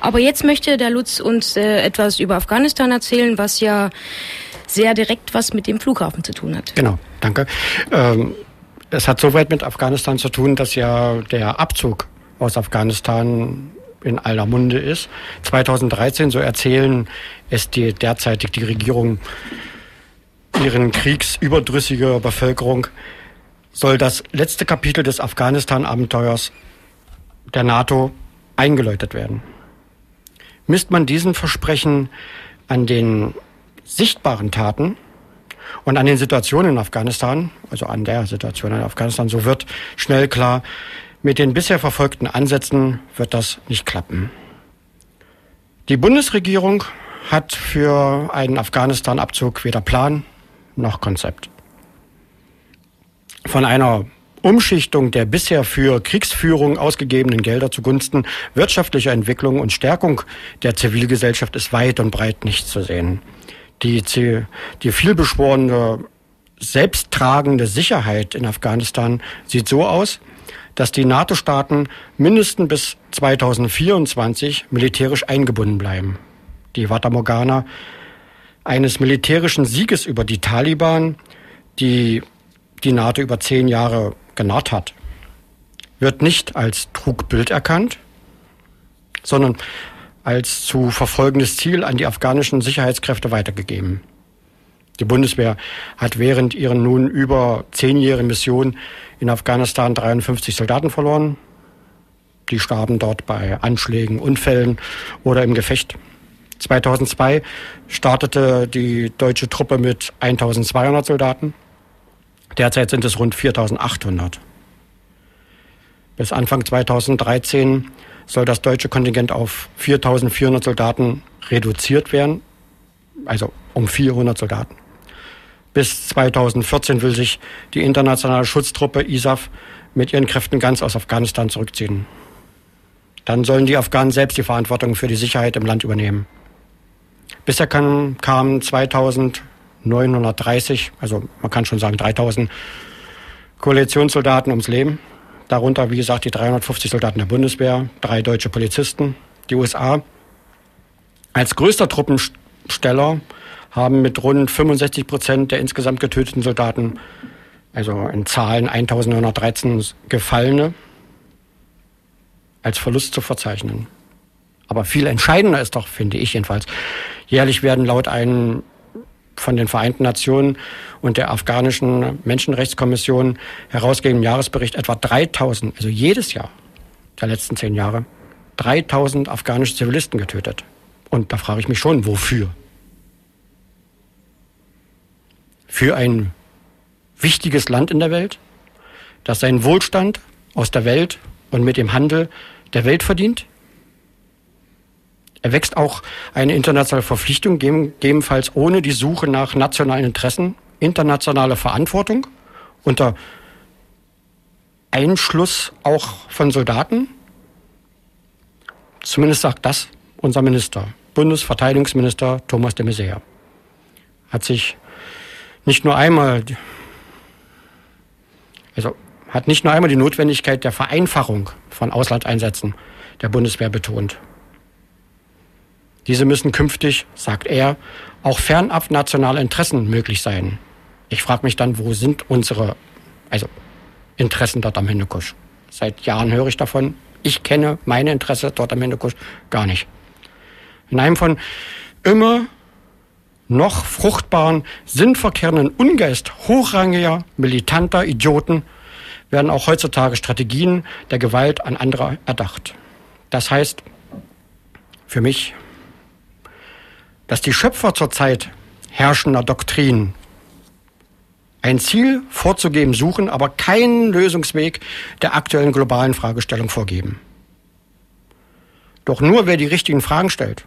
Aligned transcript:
Aber 0.00 0.18
jetzt 0.18 0.44
möchte 0.44 0.76
der 0.76 0.90
Lutz 0.90 1.20
uns 1.20 1.56
äh, 1.56 1.82
etwas 1.82 2.20
über 2.20 2.36
Afghanistan 2.36 2.90
erzählen, 2.90 3.38
was 3.38 3.60
ja 3.60 3.90
sehr 4.66 4.94
direkt 4.94 5.34
was 5.34 5.52
mit 5.52 5.66
dem 5.66 5.80
Flughafen 5.80 6.22
zu 6.24 6.32
tun 6.32 6.56
hat. 6.56 6.74
Genau, 6.76 6.98
danke. 7.20 7.46
Ähm, 7.90 8.34
es 8.90 9.08
hat 9.08 9.20
soweit 9.20 9.50
mit 9.50 9.62
Afghanistan 9.62 10.18
zu 10.18 10.28
tun, 10.28 10.56
dass 10.56 10.74
ja 10.74 11.14
der 11.30 11.60
Abzug 11.60 12.08
aus 12.38 12.56
Afghanistan 12.56 13.70
in 14.02 14.18
aller 14.18 14.46
Munde 14.46 14.78
ist. 14.78 15.08
2013, 15.42 16.30
so 16.30 16.38
erzählen 16.38 17.08
es 17.50 17.70
die 17.70 17.92
derzeitig 17.92 18.50
die 18.52 18.64
Regierung 18.64 19.18
ihren 20.62 20.90
kriegsüberdrüssiger 20.90 22.20
Bevölkerung, 22.20 22.86
soll 23.72 23.98
das 23.98 24.24
letzte 24.32 24.64
Kapitel 24.64 25.04
des 25.04 25.20
Afghanistan-Abenteuers 25.20 26.52
der 27.54 27.62
NATO 27.62 28.10
eingeläutet 28.56 29.14
werden. 29.14 29.42
Misst 30.70 30.92
man 30.92 31.04
diesen 31.04 31.34
Versprechen 31.34 32.10
an 32.68 32.86
den 32.86 33.34
sichtbaren 33.82 34.52
Taten 34.52 34.96
und 35.82 35.96
an 35.96 36.06
den 36.06 36.16
Situationen 36.16 36.70
in 36.70 36.78
Afghanistan, 36.78 37.50
also 37.72 37.86
an 37.86 38.04
der 38.04 38.24
Situation 38.26 38.70
in 38.70 38.80
Afghanistan, 38.80 39.28
so 39.28 39.44
wird 39.44 39.66
schnell 39.96 40.28
klar, 40.28 40.62
mit 41.24 41.40
den 41.40 41.54
bisher 41.54 41.80
verfolgten 41.80 42.28
Ansätzen 42.28 43.00
wird 43.16 43.34
das 43.34 43.58
nicht 43.66 43.84
klappen. 43.84 44.30
Die 45.88 45.96
Bundesregierung 45.96 46.84
hat 47.32 47.52
für 47.52 48.32
einen 48.32 48.56
Afghanistan-Abzug 48.56 49.64
weder 49.64 49.80
Plan 49.80 50.22
noch 50.76 51.00
Konzept. 51.00 51.50
Von 53.44 53.64
einer 53.64 54.04
Umschichtung 54.42 55.10
der 55.10 55.24
bisher 55.24 55.64
für 55.64 56.00
Kriegsführung 56.02 56.78
ausgegebenen 56.78 57.42
Gelder 57.42 57.70
zugunsten 57.70 58.26
wirtschaftlicher 58.54 59.12
Entwicklung 59.12 59.60
und 59.60 59.72
Stärkung 59.72 60.22
der 60.62 60.76
Zivilgesellschaft 60.76 61.56
ist 61.56 61.72
weit 61.72 62.00
und 62.00 62.10
breit 62.10 62.44
nicht 62.44 62.66
zu 62.66 62.82
sehen. 62.82 63.20
Die, 63.82 64.02
die 64.82 64.92
vielbeschworene 64.92 66.04
selbsttragende 66.58 67.66
Sicherheit 67.66 68.34
in 68.34 68.46
Afghanistan 68.46 69.22
sieht 69.46 69.68
so 69.68 69.86
aus, 69.86 70.20
dass 70.74 70.92
die 70.92 71.04
NATO-Staaten 71.04 71.88
mindestens 72.18 72.68
bis 72.68 72.96
2024 73.12 74.66
militärisch 74.70 75.28
eingebunden 75.28 75.78
bleiben. 75.78 76.18
Die 76.76 76.88
Vata 76.88 77.10
Morgana 77.10 77.64
eines 78.64 79.00
militärischen 79.00 79.64
Sieges 79.64 80.06
über 80.06 80.24
die 80.24 80.38
Taliban, 80.38 81.16
die 81.78 82.22
die 82.84 82.92
NATO 82.92 83.20
über 83.20 83.40
zehn 83.40 83.68
Jahre 83.68 84.14
genarrt 84.40 84.72
hat, 84.72 84.94
wird 85.98 86.22
nicht 86.22 86.56
als 86.56 86.88
Trugbild 86.94 87.50
erkannt, 87.50 87.98
sondern 89.22 89.58
als 90.24 90.64
zu 90.64 90.90
verfolgendes 90.90 91.58
Ziel 91.58 91.84
an 91.84 91.98
die 91.98 92.06
afghanischen 92.06 92.62
Sicherheitskräfte 92.62 93.30
weitergegeben. 93.30 94.00
Die 94.98 95.04
Bundeswehr 95.04 95.58
hat 95.98 96.18
während 96.18 96.54
ihrer 96.54 96.74
nun 96.74 97.06
über 97.06 97.66
zehnjährigen 97.70 98.28
Mission 98.28 98.78
in 99.18 99.28
Afghanistan 99.28 99.94
53 99.94 100.56
Soldaten 100.56 100.88
verloren. 100.88 101.36
Die 102.48 102.58
starben 102.58 102.98
dort 102.98 103.26
bei 103.26 103.60
Anschlägen, 103.60 104.18
Unfällen 104.18 104.78
oder 105.22 105.42
im 105.42 105.52
Gefecht. 105.52 105.96
2002 106.60 107.42
startete 107.88 108.68
die 108.68 109.12
deutsche 109.16 109.50
Truppe 109.50 109.76
mit 109.76 110.14
1200 110.20 111.04
Soldaten. 111.04 111.52
Derzeit 112.56 112.90
sind 112.90 113.04
es 113.04 113.18
rund 113.18 113.34
4800. 113.34 114.40
Bis 116.16 116.32
Anfang 116.32 116.64
2013 116.64 117.90
soll 118.26 118.44
das 118.44 118.60
deutsche 118.62 118.88
Kontingent 118.88 119.32
auf 119.32 119.68
4400 119.76 120.62
Soldaten 120.62 121.22
reduziert 121.48 122.12
werden, 122.12 122.42
also 123.24 123.52
um 123.74 123.88
400 123.88 124.36
Soldaten. 124.36 124.76
Bis 125.72 126.08
2014 126.08 127.02
will 127.02 127.14
sich 127.14 127.38
die 127.74 127.82
internationale 127.82 128.44
Schutztruppe 128.44 129.02
ISAF 129.02 129.50
mit 129.94 130.12
ihren 130.12 130.26
Kräften 130.26 130.58
ganz 130.58 130.82
aus 130.82 130.96
Afghanistan 130.96 131.48
zurückziehen. 131.48 132.06
Dann 133.24 133.44
sollen 133.44 133.66
die 133.66 133.76
Afghanen 133.76 134.10
selbst 134.10 134.36
die 134.38 134.42
Verantwortung 134.42 134.94
für 134.96 135.06
die 135.06 135.16
Sicherheit 135.16 135.56
im 135.56 135.64
Land 135.64 135.84
übernehmen. 135.84 136.26
Bisher 137.44 137.66
kamen 137.66 138.16
2930, 139.84 140.92
also 141.00 141.22
man 141.40 141.50
kann 141.50 141.64
schon 141.64 141.78
sagen 141.78 141.96
3000 141.96 142.50
Koalitionssoldaten 143.60 144.50
ums 144.52 144.68
Leben. 144.68 144.98
Darunter, 145.48 145.90
wie 145.90 145.96
gesagt, 145.96 146.24
die 146.24 146.30
350 146.30 146.90
Soldaten 146.90 147.18
der 147.18 147.26
Bundeswehr, 147.26 147.88
drei 148.00 148.22
deutsche 148.22 148.48
Polizisten, 148.48 149.16
die 149.50 149.54
USA. 149.54 150.02
Als 151.32 151.56
größter 151.56 151.88
Truppensteller 151.88 153.20
haben 153.70 154.02
mit 154.02 154.22
rund 154.22 154.50
65 154.50 155.06
Prozent 155.06 155.52
der 155.52 155.60
insgesamt 155.60 156.00
getöteten 156.00 156.42
Soldaten, 156.42 156.98
also 157.72 158.08
in 158.08 158.26
Zahlen 158.26 158.68
1913 158.68 159.84
Gefallene, 160.08 160.74
als 162.62 162.78
Verlust 162.78 163.14
zu 163.14 163.20
verzeichnen. 163.20 163.86
Aber 164.68 164.84
viel 164.84 165.06
entscheidender 165.06 165.60
ist 165.60 165.74
doch, 165.74 165.88
finde 165.88 166.18
ich 166.18 166.34
jedenfalls, 166.34 166.66
jährlich 167.26 167.62
werden 167.62 167.84
laut 167.84 168.08
einem 168.08 168.62
von 169.40 169.56
den 169.56 169.68
Vereinten 169.68 170.02
Nationen 170.02 170.58
und 171.00 171.16
der 171.16 171.30
afghanischen 171.30 172.18
Menschenrechtskommission 172.24 173.38
herausgegebenen 173.68 174.22
Jahresbericht 174.22 174.74
etwa 174.74 174.94
3000, 174.94 175.76
also 175.76 175.88
jedes 175.88 176.34
Jahr 176.34 176.50
der 177.20 177.28
letzten 177.28 177.56
zehn 177.56 177.74
Jahre, 177.74 178.04
3000 178.56 179.28
afghanische 179.28 179.74
Zivilisten 179.76 180.18
getötet. 180.18 180.64
Und 181.10 181.32
da 181.32 181.36
frage 181.36 181.60
ich 181.60 181.68
mich 181.68 181.78
schon, 181.78 182.06
wofür? 182.06 182.50
für 185.70 185.96
ein 185.96 186.32
wichtiges 187.18 187.68
Land 187.68 187.90
in 187.90 188.00
der 188.00 188.10
Welt, 188.10 188.38
das 189.24 189.40
seinen 189.40 189.62
Wohlstand 189.62 190.20
aus 190.54 190.70
der 190.70 190.84
Welt 190.84 191.18
und 191.52 191.62
mit 191.62 191.76
dem 191.76 191.92
Handel 191.92 192.28
der 192.74 192.84
Welt 192.84 193.02
verdient. 193.02 193.46
Er 195.42 195.52
wächst 195.52 195.76
auch 195.76 196.02
eine 196.34 196.54
internationale 196.54 197.02
Verpflichtung, 197.02 197.58
gegebenenfalls 197.58 198.54
ohne 198.54 198.82
die 198.82 198.92
Suche 198.92 199.26
nach 199.26 199.54
nationalen 199.54 200.04
Interessen, 200.04 200.54
internationale 200.80 201.56
Verantwortung 201.56 202.26
unter 202.82 203.14
Einschluss 204.90 205.72
auch 205.82 206.28
von 206.28 206.50
Soldaten. 206.50 207.08
Zumindest 209.02 209.42
sagt 209.42 209.64
das 209.64 209.88
unser 210.18 210.42
Minister, 210.42 210.88
Bundesverteidigungsminister 211.14 212.46
Thomas 212.46 212.74
de 212.74 212.86
Maizière. 212.86 213.20
Hat 214.30 214.44
sich 214.44 214.76
nicht 215.64 215.84
nur 215.84 215.96
einmal, 215.96 216.44
also 218.76 218.94
hat 219.28 219.48
nicht 219.48 219.64
nur 219.64 219.72
einmal 219.72 219.88
die 219.88 219.96
Notwendigkeit 219.96 220.64
der 220.64 220.72
Vereinfachung 220.72 221.50
von 221.70 221.92
Auslandseinsätzen 221.92 222.74
der 223.22 223.28
Bundeswehr 223.28 223.70
betont. 223.70 224.18
Diese 226.06 226.24
müssen 226.24 226.52
künftig, 226.52 227.06
sagt 227.14 227.46
er, 227.46 227.76
auch 228.22 228.38
fernab 228.38 228.90
nationaler 228.90 229.40
Interessen 229.40 229.88
möglich 229.88 230.22
sein. 230.22 230.58
Ich 231.08 231.22
frage 231.22 231.44
mich 231.44 231.56
dann, 231.56 231.78
wo 231.78 231.92
sind 231.92 232.28
unsere 232.30 232.76
also 233.30 233.48
Interessen 234.16 234.60
dort 234.60 234.76
am 234.76 234.88
Hindukusch? 234.88 235.34
Seit 235.70 236.02
Jahren 236.02 236.32
höre 236.32 236.48
ich 236.48 236.56
davon. 236.56 236.94
Ich 237.22 237.42
kenne 237.42 237.78
meine 237.84 238.12
Interesse 238.12 238.50
dort 238.50 238.72
am 238.72 238.80
Hindukusch 238.80 239.14
gar 239.50 239.66
nicht. 239.66 239.86
In 240.90 241.00
einem 241.00 241.16
von 241.16 241.38
immer 242.02 242.46
noch 243.48 243.84
fruchtbaren, 243.84 244.64
sinnverkehrenden 244.84 245.68
Ungeist 245.68 246.32
hochrangiger, 246.48 247.24
militanter 247.36 248.04
Idioten 248.04 248.62
werden 249.30 249.50
auch 249.50 249.66
heutzutage 249.66 250.16
Strategien 250.16 250.84
der 251.10 251.18
Gewalt 251.18 251.64
an 251.64 251.76
andere 251.76 252.18
erdacht. 252.26 252.74
Das 253.30 253.50
heißt 253.50 253.82
für 255.06 255.20
mich, 255.20 255.54
dass 257.30 257.40
die 257.40 257.52
Schöpfer 257.52 257.94
zur 257.94 258.10
Zeit 258.10 258.50
herrschender 258.90 259.44
Doktrin 259.44 260.14
ein 261.62 261.78
Ziel 261.78 262.22
vorzugeben 262.28 262.92
suchen, 262.92 263.28
aber 263.28 263.50
keinen 263.50 264.12
Lösungsweg 264.12 264.80
der 265.22 265.36
aktuellen 265.36 265.70
globalen 265.70 266.12
Fragestellung 266.12 266.68
vorgeben. 266.68 267.20
Doch 269.04 269.20
nur 269.20 269.46
wer 269.46 269.56
die 269.56 269.66
richtigen 269.66 270.00
Fragen 270.00 270.28
stellt 270.28 270.64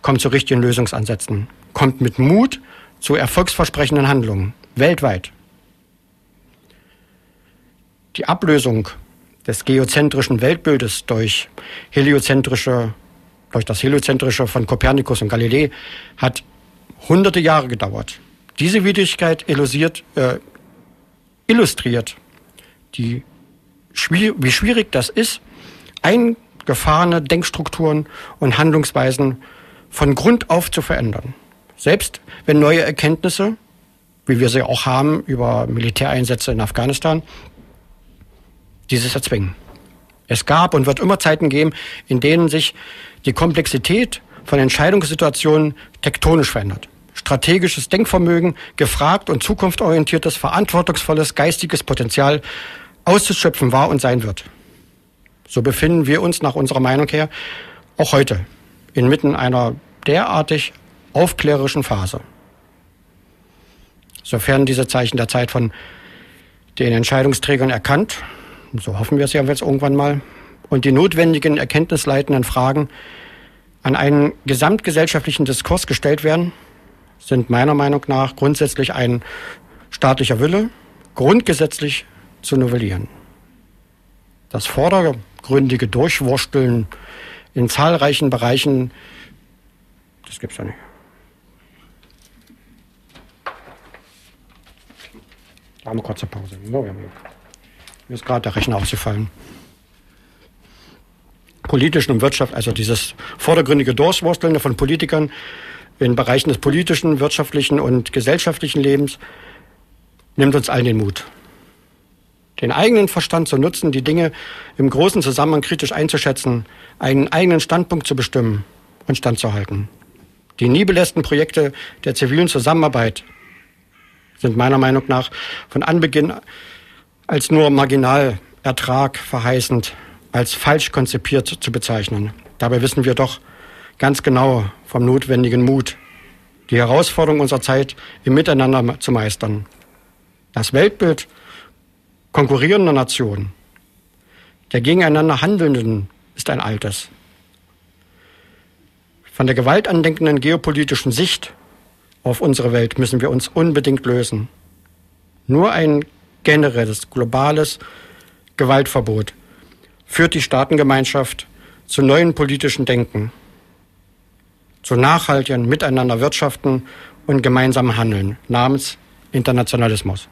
kommt 0.00 0.22
zu 0.22 0.28
richtigen 0.28 0.62
Lösungsansätzen, 0.62 1.48
kommt 1.74 2.00
mit 2.00 2.18
Mut 2.18 2.60
zu 3.00 3.14
erfolgsversprechenden 3.14 4.08
Handlungen 4.08 4.54
weltweit. 4.76 5.32
Die 8.14 8.26
Ablösung 8.26 8.88
des 9.46 9.66
geozentrischen 9.66 10.40
Weltbildes 10.40 11.04
durch 11.06 11.48
heliozentrische, 11.90 12.94
durch 13.56 13.64
das 13.64 13.82
heliozentrische 13.82 14.46
von 14.46 14.66
Kopernikus 14.66 15.22
und 15.22 15.28
Galilei 15.28 15.70
hat 16.18 16.44
hunderte 17.08 17.40
Jahre 17.40 17.68
gedauert. 17.68 18.20
Diese 18.58 18.84
Widrigkeit 18.84 19.48
illustriert, 19.48 20.04
äh, 20.14 20.38
illustriert 21.46 22.16
die, 22.94 23.22
wie 24.10 24.52
schwierig 24.52 24.92
das 24.92 25.08
ist, 25.08 25.40
ein 26.02 26.36
gefahrene 26.66 27.22
Denkstrukturen 27.22 28.06
und 28.38 28.58
Handlungsweisen 28.58 29.42
von 29.88 30.14
Grund 30.14 30.50
auf 30.50 30.70
zu 30.70 30.82
verändern. 30.82 31.32
Selbst 31.78 32.20
wenn 32.44 32.60
neue 32.60 32.82
Erkenntnisse, 32.82 33.56
wie 34.26 34.38
wir 34.38 34.50
sie 34.50 34.62
auch 34.62 34.84
haben 34.84 35.22
über 35.26 35.66
Militäreinsätze 35.66 36.52
in 36.52 36.60
Afghanistan, 36.60 37.22
dieses 38.90 39.14
erzwingen. 39.14 39.54
Es 40.28 40.46
gab 40.46 40.74
und 40.74 40.86
wird 40.86 41.00
immer 41.00 41.18
Zeiten 41.18 41.48
geben, 41.48 41.72
in 42.08 42.20
denen 42.20 42.48
sich 42.48 42.74
die 43.24 43.32
Komplexität 43.32 44.20
von 44.44 44.58
Entscheidungssituationen 44.58 45.74
tektonisch 46.02 46.50
verändert. 46.50 46.88
Strategisches 47.14 47.88
Denkvermögen, 47.88 48.56
gefragt 48.76 49.30
und 49.30 49.42
zukunftsorientiertes, 49.42 50.36
verantwortungsvolles 50.36 51.34
geistiges 51.34 51.82
Potenzial 51.82 52.42
auszuschöpfen 53.04 53.72
war 53.72 53.88
und 53.88 54.00
sein 54.00 54.22
wird. 54.22 54.44
So 55.48 55.62
befinden 55.62 56.06
wir 56.06 56.22
uns 56.22 56.42
nach 56.42 56.54
unserer 56.54 56.80
Meinung 56.80 57.08
her 57.08 57.28
auch 57.96 58.12
heute 58.12 58.44
inmitten 58.94 59.34
einer 59.34 59.76
derartig 60.06 60.72
aufklärerischen 61.12 61.82
Phase. 61.82 62.20
Sofern 64.22 64.66
diese 64.66 64.86
Zeichen 64.88 65.16
der 65.16 65.28
Zeit 65.28 65.50
von 65.50 65.72
den 66.78 66.92
Entscheidungsträgern 66.92 67.70
erkannt, 67.70 68.18
so 68.78 68.98
hoffen 68.98 69.18
wir 69.18 69.24
es 69.24 69.32
ja 69.32 69.42
jetzt 69.42 69.62
irgendwann 69.62 69.94
mal, 69.94 70.20
und 70.68 70.84
die 70.84 70.92
notwendigen 70.92 71.58
erkenntnisleitenden 71.58 72.44
Fragen 72.44 72.88
an 73.82 73.94
einen 73.94 74.32
gesamtgesellschaftlichen 74.46 75.44
Diskurs 75.44 75.86
gestellt 75.86 76.24
werden, 76.24 76.52
sind 77.18 77.50
meiner 77.50 77.74
Meinung 77.74 78.02
nach 78.08 78.36
grundsätzlich 78.36 78.92
ein 78.92 79.22
staatlicher 79.90 80.40
Wille, 80.40 80.70
grundgesetzlich 81.14 82.04
zu 82.42 82.56
novellieren. 82.56 83.08
Das 84.50 84.66
vordergründige 84.66 85.88
Durchwursteln 85.88 86.86
in 87.54 87.68
zahlreichen 87.68 88.30
Bereichen, 88.30 88.90
das 90.26 90.40
gibt's 90.40 90.56
ja 90.56 90.64
nicht. 90.64 90.76
Da 95.82 95.90
haben 95.90 95.98
wir 95.98 96.02
kurze 96.02 96.26
Pause. 96.26 96.58
So, 96.64 96.82
wir 96.82 96.90
haben 96.90 97.04
mir 98.08 98.14
ist 98.14 98.24
gerade 98.24 98.42
der 98.42 98.56
Rechner 98.56 98.76
ausgefallen. 98.76 99.28
Politischen 101.62 102.12
und 102.12 102.20
Wirtschaft, 102.20 102.54
also 102.54 102.72
dieses 102.72 103.14
vordergründige 103.38 103.94
Durchwursteln 103.94 104.58
von 104.60 104.76
Politikern 104.76 105.30
in 105.98 106.14
Bereichen 106.14 106.48
des 106.48 106.58
politischen, 106.58 107.20
wirtschaftlichen 107.20 107.80
und 107.80 108.12
gesellschaftlichen 108.12 108.80
Lebens 108.80 109.18
nimmt 110.36 110.54
uns 110.54 110.68
allen 110.68 110.84
den 110.84 110.98
Mut. 110.98 111.24
Den 112.60 112.72
eigenen 112.72 113.08
Verstand 113.08 113.48
zu 113.48 113.58
nutzen, 113.58 113.92
die 113.92 114.02
Dinge 114.02 114.32
im 114.78 114.88
großen 114.88 115.22
Zusammenhang 115.22 115.60
kritisch 115.60 115.92
einzuschätzen, 115.92 116.64
einen 116.98 117.28
eigenen 117.28 117.60
Standpunkt 117.60 118.06
zu 118.06 118.14
bestimmen 118.14 118.64
und 119.06 119.16
standzuhalten. 119.16 119.88
Die 120.60 120.68
nie 120.68 120.84
belässten 120.84 121.22
Projekte 121.22 121.72
der 122.04 122.14
zivilen 122.14 122.48
Zusammenarbeit 122.48 123.24
sind 124.38 124.56
meiner 124.56 124.78
Meinung 124.78 125.04
nach 125.08 125.30
von 125.68 125.82
Anbeginn 125.82 126.32
als 127.26 127.50
nur 127.50 127.70
Marginalertrag 127.70 129.18
verheißend, 129.18 129.94
als 130.32 130.54
falsch 130.54 130.92
konzipiert 130.92 131.48
zu 131.48 131.72
bezeichnen. 131.72 132.32
Dabei 132.58 132.82
wissen 132.82 133.04
wir 133.04 133.14
doch 133.14 133.40
ganz 133.98 134.22
genau 134.22 134.64
vom 134.84 135.04
notwendigen 135.04 135.64
Mut, 135.64 135.96
die 136.70 136.76
Herausforderung 136.76 137.40
unserer 137.40 137.60
Zeit 137.60 137.96
im 138.24 138.34
Miteinander 138.34 139.00
zu 139.00 139.12
meistern. 139.12 139.66
Das 140.52 140.72
Weltbild 140.72 141.28
konkurrierender 142.32 142.92
Nationen, 142.92 143.52
der 144.72 144.80
gegeneinander 144.80 145.40
Handelnden, 145.42 146.10
ist 146.34 146.50
ein 146.50 146.60
altes. 146.60 147.08
Von 149.32 149.46
der 149.46 149.54
gewaltandenkenden 149.54 150.40
geopolitischen 150.40 151.12
Sicht 151.12 151.52
auf 152.22 152.40
unsere 152.40 152.72
Welt 152.72 152.98
müssen 152.98 153.20
wir 153.20 153.30
uns 153.30 153.48
unbedingt 153.48 154.04
lösen. 154.04 154.48
Nur 155.46 155.72
ein 155.72 156.04
generelles, 156.46 157.10
globales 157.10 157.80
Gewaltverbot 158.56 159.34
führt 160.06 160.34
die 160.34 160.40
Staatengemeinschaft 160.40 161.48
zu 161.86 162.02
neuen 162.02 162.34
politischen 162.34 162.84
Denken, 162.84 163.32
zu 164.82 164.94
nachhaltigen 164.94 165.68
Miteinander 165.68 166.20
wirtschaften 166.20 166.86
und 167.26 167.42
gemeinsamen 167.42 167.96
Handeln 167.96 168.38
namens 168.46 168.96
Internationalismus. 169.32 170.28